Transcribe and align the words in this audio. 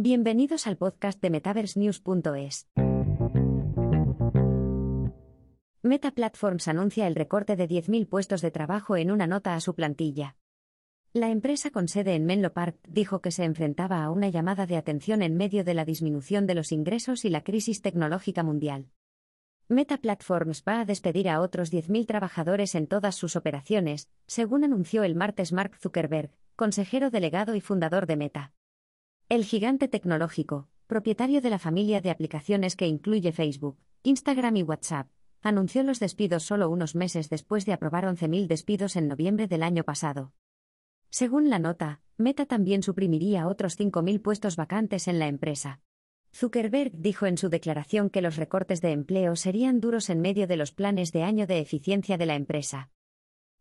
Bienvenidos 0.00 0.68
al 0.68 0.76
podcast 0.76 1.20
de 1.20 1.28
MetaverseNews.es. 1.28 2.68
Meta 5.82 6.12
Platforms 6.12 6.68
anuncia 6.68 7.08
el 7.08 7.16
recorte 7.16 7.56
de 7.56 7.68
10.000 7.68 8.08
puestos 8.08 8.40
de 8.40 8.52
trabajo 8.52 8.96
en 8.96 9.10
una 9.10 9.26
nota 9.26 9.56
a 9.56 9.60
su 9.60 9.74
plantilla. 9.74 10.36
La 11.12 11.30
empresa 11.30 11.70
con 11.70 11.88
sede 11.88 12.14
en 12.14 12.26
Menlo 12.26 12.52
Park 12.52 12.78
dijo 12.86 13.20
que 13.20 13.32
se 13.32 13.42
enfrentaba 13.42 14.04
a 14.04 14.12
una 14.12 14.28
llamada 14.28 14.66
de 14.66 14.76
atención 14.76 15.20
en 15.20 15.36
medio 15.36 15.64
de 15.64 15.74
la 15.74 15.84
disminución 15.84 16.46
de 16.46 16.54
los 16.54 16.70
ingresos 16.70 17.24
y 17.24 17.30
la 17.30 17.42
crisis 17.42 17.82
tecnológica 17.82 18.44
mundial. 18.44 18.92
Meta 19.66 19.96
Platforms 19.96 20.62
va 20.62 20.78
a 20.78 20.84
despedir 20.84 21.28
a 21.28 21.40
otros 21.40 21.72
10.000 21.72 22.06
trabajadores 22.06 22.76
en 22.76 22.86
todas 22.86 23.16
sus 23.16 23.34
operaciones, 23.34 24.08
según 24.28 24.62
anunció 24.62 25.02
el 25.02 25.16
martes 25.16 25.52
Mark 25.52 25.74
Zuckerberg, 25.74 26.30
consejero 26.54 27.10
delegado 27.10 27.56
y 27.56 27.60
fundador 27.60 28.06
de 28.06 28.16
Meta. 28.16 28.52
El 29.30 29.44
gigante 29.44 29.88
tecnológico, 29.88 30.68
propietario 30.86 31.42
de 31.42 31.50
la 31.50 31.58
familia 31.58 32.00
de 32.00 32.08
aplicaciones 32.08 32.76
que 32.76 32.86
incluye 32.86 33.30
Facebook, 33.30 33.76
Instagram 34.02 34.56
y 34.56 34.62
WhatsApp, 34.62 35.10
anunció 35.42 35.82
los 35.82 36.00
despidos 36.00 36.44
solo 36.44 36.70
unos 36.70 36.94
meses 36.94 37.28
después 37.28 37.66
de 37.66 37.74
aprobar 37.74 38.04
11.000 38.04 38.46
despidos 38.46 38.96
en 38.96 39.06
noviembre 39.06 39.46
del 39.46 39.62
año 39.62 39.84
pasado. 39.84 40.32
Según 41.10 41.50
la 41.50 41.58
nota, 41.58 42.00
Meta 42.16 42.46
también 42.46 42.82
suprimiría 42.82 43.48
otros 43.48 43.78
5.000 43.78 44.22
puestos 44.22 44.56
vacantes 44.56 45.08
en 45.08 45.18
la 45.18 45.28
empresa. 45.28 45.82
Zuckerberg 46.34 46.92
dijo 46.94 47.26
en 47.26 47.36
su 47.36 47.50
declaración 47.50 48.08
que 48.08 48.22
los 48.22 48.36
recortes 48.36 48.80
de 48.80 48.92
empleo 48.92 49.36
serían 49.36 49.80
duros 49.80 50.08
en 50.08 50.22
medio 50.22 50.46
de 50.46 50.56
los 50.56 50.72
planes 50.72 51.12
de 51.12 51.22
año 51.22 51.46
de 51.46 51.58
eficiencia 51.58 52.16
de 52.16 52.24
la 52.24 52.34
empresa. 52.34 52.92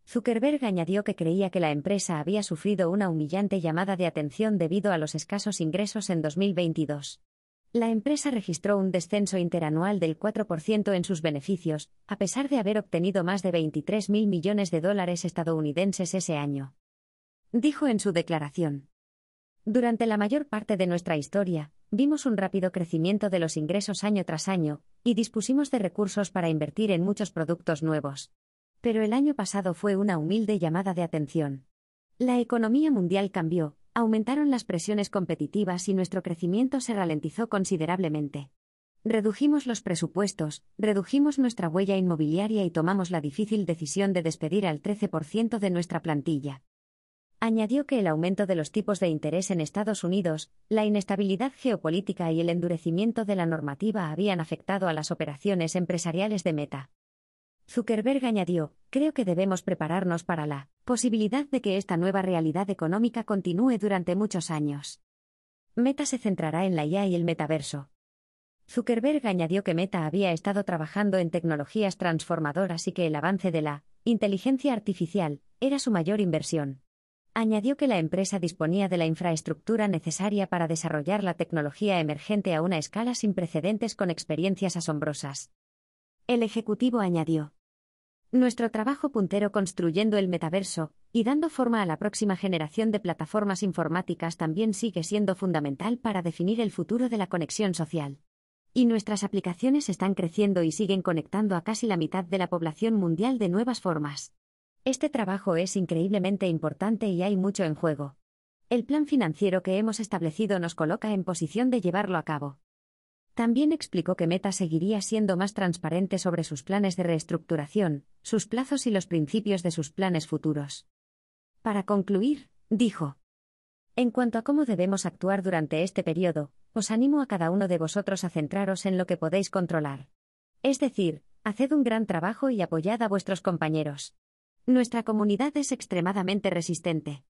Zuckerberg 0.09 0.63
añadió 0.63 1.03
que 1.03 1.17
creía 1.17 1.49
que 1.49 1.59
la 1.59 1.70
empresa 1.70 2.21
había 2.21 2.41
sufrido 2.41 2.89
una 2.89 3.09
humillante 3.09 3.59
llamada 3.59 3.98
de 3.98 4.05
atención 4.05 4.57
debido 4.57 4.93
a 4.93 4.98
los 4.98 5.15
escasos 5.15 5.59
ingresos 5.59 6.09
en 6.09 6.21
2022. 6.21 7.20
La 7.73 7.89
empresa 7.89 8.31
registró 8.31 8.77
un 8.77 8.91
descenso 8.91 9.38
interanual 9.38 9.99
del 9.99 10.17
4% 10.17 10.95
en 10.95 11.04
sus 11.04 11.21
beneficios, 11.21 11.90
a 12.07 12.17
pesar 12.17 12.48
de 12.48 12.57
haber 12.57 12.79
obtenido 12.79 13.26
más 13.26 13.43
de 13.43 13.51
23 13.51 14.09
mil 14.09 14.27
millones 14.27 14.71
de 14.71 14.79
dólares 14.79 15.26
estadounidenses 15.26 16.13
ese 16.13 16.37
año. 16.37 16.73
Dijo 17.51 17.85
en 17.85 17.99
su 17.99 18.13
declaración. 18.13 18.87
Durante 19.65 20.05
la 20.05 20.15
mayor 20.15 20.48
parte 20.48 20.77
de 20.77 20.87
nuestra 20.87 21.17
historia, 21.17 21.73
vimos 21.91 22.26
un 22.26 22.37
rápido 22.37 22.71
crecimiento 22.71 23.29
de 23.29 23.39
los 23.39 23.57
ingresos 23.57 24.05
año 24.05 24.23
tras 24.23 24.48
año, 24.48 24.82
y 25.04 25.15
dispusimos 25.15 25.70
de 25.70 25.79
recursos 25.79 26.32
para 26.32 26.48
invertir 26.48 26.91
en 26.91 27.04
muchos 27.04 27.32
productos 27.32 27.84
nuevos. 27.84 28.32
Pero 28.88 29.04
el 29.04 29.12
año 29.12 29.35
pasado 29.35 29.74
fue 29.74 29.98
una 29.98 30.18
humilde 30.18 30.60
llamada 30.60 30.93
de 30.93 31.04
atención. 31.04 31.66
La 32.18 32.40
economía 32.40 32.90
mundial 32.90 33.32
cambió, 33.32 33.76
aumentaron 33.94 34.49
las 34.49 34.63
presiones 34.63 35.10
competitivas 35.10 35.90
y 35.90 35.94
nuestro 35.94 36.24
crecimiento 36.24 36.79
se 36.79 36.94
ralentizó 36.94 37.49
considerablemente. 37.49 38.49
Redujimos 39.04 39.68
los 39.68 39.82
presupuestos, 39.82 40.63
redujimos 40.77 41.38
nuestra 41.38 41.68
huella 41.68 41.98
inmobiliaria 41.98 42.63
y 42.63 42.71
tomamos 42.71 43.12
la 43.12 43.20
difícil 43.20 43.66
decisión 43.66 44.13
de 44.13 44.24
despedir 44.24 44.66
al 44.66 44.82
13% 44.82 45.60
de 45.60 45.70
nuestra 45.70 46.01
plantilla. 46.01 46.62
Añadió 47.41 47.85
que 47.85 47.99
el 47.99 48.07
aumento 48.07 48.46
de 48.46 48.55
los 48.55 48.72
tipos 48.72 49.01
de 49.01 49.10
interés 49.10 49.51
en 49.51 49.60
Estados 49.60 50.05
Unidos, 50.05 50.49
la 50.70 50.85
inestabilidad 50.85 51.51
geopolítica 51.54 52.32
y 52.32 52.40
el 52.40 52.49
endurecimiento 52.49 53.26
de 53.26 53.35
la 53.35 53.48
normativa 53.48 54.12
habían 54.12 54.40
afectado 54.40 54.88
a 54.88 54.94
las 54.94 55.12
operaciones 55.12 55.76
empresariales 55.76 56.46
de 56.46 56.54
Meta. 56.54 56.90
Zuckerberg 57.70 58.26
añadió, 58.26 58.76
creo 58.90 59.13
que 59.13 59.26
debemos 59.26 59.62
prepararnos 59.62 60.24
para 60.24 60.48
la 60.48 60.70
posibilidad 60.85 61.46
de 61.46 61.62
que 61.62 61.77
esta 61.77 61.98
nueva 61.98 62.21
realidad 62.21 62.70
económica 62.70 63.24
continúe 63.24 63.77
durante 63.77 64.16
muchos 64.16 64.52
años. 64.52 65.02
Meta 65.75 66.06
se 66.06 66.18
centrará 66.18 66.66
en 66.66 66.75
la 66.75 66.85
IA 66.85 67.06
y 67.07 67.16
el 67.16 67.24
metaverso. 67.24 67.90
Zuckerberg 68.69 69.25
añadió 69.28 69.63
que 69.63 69.74
Meta 69.74 70.06
había 70.06 70.31
estado 70.31 70.63
trabajando 70.63 71.18
en 71.18 71.29
tecnologías 71.29 71.97
transformadoras 71.97 72.88
y 72.88 72.91
que 72.91 73.07
el 73.07 73.16
avance 73.16 73.52
de 73.52 73.62
la 73.62 73.84
inteligencia 74.03 74.73
artificial 74.73 75.41
era 75.59 75.79
su 75.79 75.91
mayor 75.91 76.19
inversión. 76.19 76.81
Añadió 77.34 77.78
que 77.78 77.88
la 77.88 78.00
empresa 78.00 78.40
disponía 78.40 78.90
de 78.90 78.97
la 78.97 79.06
infraestructura 79.06 79.88
necesaria 79.88 80.47
para 80.47 80.67
desarrollar 80.67 81.23
la 81.23 81.35
tecnología 81.35 82.00
emergente 82.00 82.56
a 82.56 82.61
una 82.61 82.78
escala 82.78 83.13
sin 83.13 83.34
precedentes 83.34 83.95
con 83.95 84.09
experiencias 84.09 84.75
asombrosas. 84.75 85.51
El 86.25 86.41
ejecutivo 86.41 87.00
añadió. 87.00 87.53
Nuestro 88.33 88.69
trabajo 88.71 89.09
puntero 89.09 89.53
construyendo 89.53 90.17
el 90.17 90.27
metaverso 90.27 90.91
y 91.13 91.23
dando 91.23 91.49
forma 91.49 91.81
a 91.81 91.85
la 91.85 91.97
próxima 91.97 92.35
generación 92.35 92.91
de 92.91 92.99
plataformas 92.99 93.63
informáticas 93.63 94.35
también 94.35 94.73
sigue 94.73 95.03
siendo 95.03 95.33
fundamental 95.33 95.97
para 95.97 96.21
definir 96.21 96.59
el 96.59 96.71
futuro 96.71 97.07
de 97.07 97.17
la 97.17 97.27
conexión 97.27 97.73
social. 97.73 98.19
Y 98.73 98.85
nuestras 98.85 99.23
aplicaciones 99.23 99.87
están 99.87 100.13
creciendo 100.13 100.61
y 100.61 100.73
siguen 100.73 101.01
conectando 101.01 101.55
a 101.55 101.63
casi 101.63 101.87
la 101.87 101.95
mitad 101.95 102.25
de 102.25 102.37
la 102.37 102.49
población 102.49 102.95
mundial 102.95 103.37
de 103.37 103.47
nuevas 103.47 103.79
formas. 103.79 104.33
Este 104.83 105.09
trabajo 105.09 105.55
es 105.55 105.77
increíblemente 105.77 106.47
importante 106.47 107.07
y 107.07 107.23
hay 107.23 107.37
mucho 107.37 107.63
en 107.63 107.75
juego. 107.75 108.17
El 108.69 108.83
plan 108.83 109.07
financiero 109.07 109.63
que 109.63 109.77
hemos 109.77 110.01
establecido 110.01 110.59
nos 110.59 110.75
coloca 110.75 111.13
en 111.13 111.23
posición 111.23 111.69
de 111.69 111.79
llevarlo 111.79 112.17
a 112.17 112.23
cabo. 112.23 112.59
También 113.37 113.71
explicó 113.71 114.16
que 114.16 114.25
Meta 114.25 114.51
seguiría 114.51 114.99
siendo 114.99 115.37
más 115.37 115.53
transparente 115.53 116.17
sobre 116.17 116.43
sus 116.43 116.63
planes 116.63 116.95
de 116.97 117.03
reestructuración, 117.03 118.03
sus 118.27 118.45
plazos 118.45 118.88
y 118.88 118.91
los 118.91 119.07
principios 119.07 119.63
de 119.63 119.71
sus 119.71 119.89
planes 119.89 120.27
futuros. 120.27 120.85
Para 121.61 121.83
concluir, 121.83 122.49
dijo. 122.69 123.15
En 123.95 124.11
cuanto 124.11 124.38
a 124.38 124.41
cómo 124.41 124.65
debemos 124.65 125.05
actuar 125.05 125.43
durante 125.43 125.81
este 125.81 126.03
periodo, 126.03 126.51
os 126.73 126.91
animo 126.91 127.21
a 127.21 127.27
cada 127.27 127.51
uno 127.51 127.69
de 127.69 127.77
vosotros 127.77 128.25
a 128.25 128.29
centraros 128.29 128.85
en 128.85 128.97
lo 128.97 129.07
que 129.07 129.16
podéis 129.16 129.49
controlar. 129.49 130.09
Es 130.61 130.79
decir, 130.79 131.23
haced 131.45 131.71
un 131.71 131.83
gran 131.83 132.05
trabajo 132.05 132.49
y 132.49 132.61
apoyad 132.61 133.01
a 133.01 133.07
vuestros 133.07 133.39
compañeros. 133.39 134.13
Nuestra 134.66 135.03
comunidad 135.03 135.55
es 135.55 135.71
extremadamente 135.71 136.49
resistente. 136.49 137.23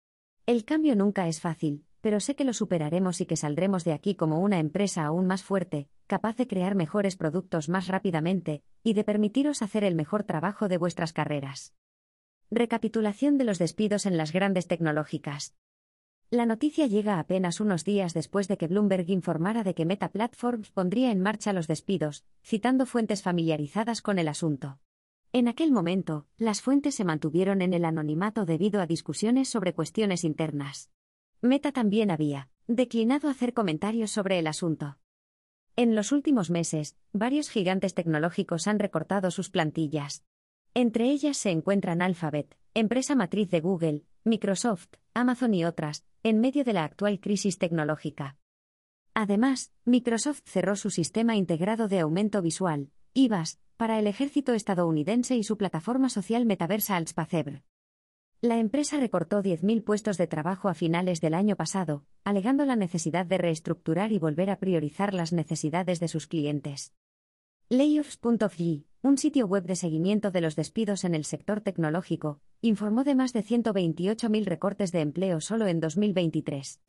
El 0.48 0.66
cambio 0.66 0.96
nunca 0.96 1.28
es 1.28 1.42
fácil, 1.42 1.86
pero 2.08 2.22
sé 2.22 2.38
que 2.38 2.46
lo 2.46 2.54
superaremos 2.54 3.20
y 3.20 3.26
que 3.26 3.36
saldremos 3.36 3.84
de 3.84 3.92
aquí 3.92 4.16
como 4.16 4.40
una 4.40 4.60
empresa 4.60 5.04
aún 5.04 5.28
más 5.28 5.44
fuerte, 5.44 5.90
capaz 6.08 6.38
de 6.38 6.48
crear 6.48 6.74
mejores 6.74 7.18
productos 7.18 7.68
más 7.68 7.90
rápidamente, 7.90 8.64
y 8.82 8.94
de 8.94 9.04
permitiros 9.04 9.62
hacer 9.62 9.84
el 9.84 9.94
mejor 9.94 10.24
trabajo 10.24 10.70
de 10.70 10.78
vuestras 10.78 11.12
carreras. 11.12 11.76
Recapitulación 12.50 13.38
de 13.38 13.44
los 13.44 13.60
despidos 13.60 14.06
en 14.06 14.16
las 14.16 14.32
grandes 14.32 14.68
tecnológicas. 14.68 15.54
La 16.30 16.46
noticia 16.46 16.88
llega 16.88 17.20
apenas 17.20 17.60
unos 17.60 17.84
días 17.84 18.14
después 18.14 18.48
de 18.48 18.58
que 18.58 18.68
Bloomberg 18.68 19.10
informara 19.10 19.66
de 19.66 19.74
que 19.74 19.84
Meta 19.84 20.08
Platforms 20.08 20.72
pondría 20.72 21.12
en 21.12 21.20
marcha 21.20 21.52
los 21.52 21.68
despidos, 21.68 22.24
citando 22.42 22.86
fuentes 22.86 23.22
familiarizadas 23.22 24.02
con 24.02 24.18
el 24.18 24.30
asunto. 24.30 24.80
En 25.34 25.50
aquel 25.50 25.74
momento, 25.74 26.26
las 26.38 26.62
fuentes 26.62 26.96
se 26.96 27.04
mantuvieron 27.04 27.62
en 27.62 27.74
el 27.74 27.84
anonimato 27.84 28.46
debido 28.46 28.80
a 28.80 28.88
discusiones 28.88 29.50
sobre 29.50 29.74
cuestiones 29.74 30.24
internas. 30.24 30.90
Meta 31.42 31.72
también 31.72 32.10
había 32.10 32.50
declinado 32.66 33.30
hacer 33.30 33.54
comentarios 33.54 34.12
sobre 34.12 34.40
el 34.40 34.48
asunto. 34.48 34.98
En 35.76 35.96
los 35.96 36.12
últimos 36.12 36.50
meses, 36.50 36.98
varios 37.14 37.50
gigantes 37.50 37.94
tecnológicos 37.94 38.68
han 38.68 38.80
recortado 38.80 39.30
sus 39.30 39.50
plantillas. 39.52 40.26
Entre 40.74 41.06
ellas 41.12 41.38
se 41.38 41.52
encuentran 41.52 42.02
Alphabet, 42.02 42.58
empresa 42.74 43.16
matriz 43.16 43.50
de 43.52 43.62
Google, 43.62 44.04
Microsoft, 44.24 44.88
Amazon 45.14 45.54
y 45.54 45.64
otras, 45.64 46.06
en 46.24 46.40
medio 46.40 46.64
de 46.64 46.74
la 46.74 46.84
actual 46.84 47.20
crisis 47.20 47.60
tecnológica. 47.60 48.38
Además, 49.14 49.72
Microsoft 49.86 50.42
cerró 50.46 50.76
su 50.76 50.90
sistema 50.90 51.36
integrado 51.36 51.88
de 51.88 52.00
aumento 52.00 52.42
visual, 52.42 52.90
IVAS, 53.14 53.60
para 53.78 54.00
el 54.00 54.08
ejército 54.08 54.54
estadounidense 54.54 55.36
y 55.36 55.44
su 55.44 55.58
plataforma 55.58 56.10
social 56.10 56.46
metaversa 56.46 56.96
Altspacebre. 56.96 57.64
La 58.42 58.60
empresa 58.60 59.00
recortó 59.00 59.42
10.000 59.42 59.84
puestos 59.84 60.18
de 60.18 60.28
trabajo 60.28 60.70
a 60.70 60.76
finales 60.76 61.22
del 61.22 61.34
año 61.34 61.56
pasado, 61.56 62.06
alegando 62.24 62.66
la 62.66 62.76
necesidad 62.76 63.26
de 63.26 63.40
reestructurar 63.40 64.12
y 64.12 64.20
volver 64.20 64.52
a 64.52 64.60
priorizar 64.60 65.16
las 65.16 65.34
necesidades 65.34 66.00
de 66.00 66.08
sus 66.08 66.28
clientes. 66.28 66.94
Layoffs.fg, 67.70 68.86
un 69.02 69.18
sitio 69.18 69.48
web 69.48 69.64
de 69.64 69.76
seguimiento 69.76 70.30
de 70.30 70.42
los 70.42 70.56
despidos 70.56 71.04
en 71.04 71.16
el 71.16 71.26
sector 71.26 71.62
tecnológico, 71.62 72.40
informó 72.62 73.04
de 73.04 73.16
más 73.16 73.34
de 73.34 73.44
128.000 73.44 74.46
recortes 74.46 74.92
de 74.92 75.02
empleo 75.02 75.42
solo 75.42 75.66
en 75.66 75.80
2023. 75.80 76.80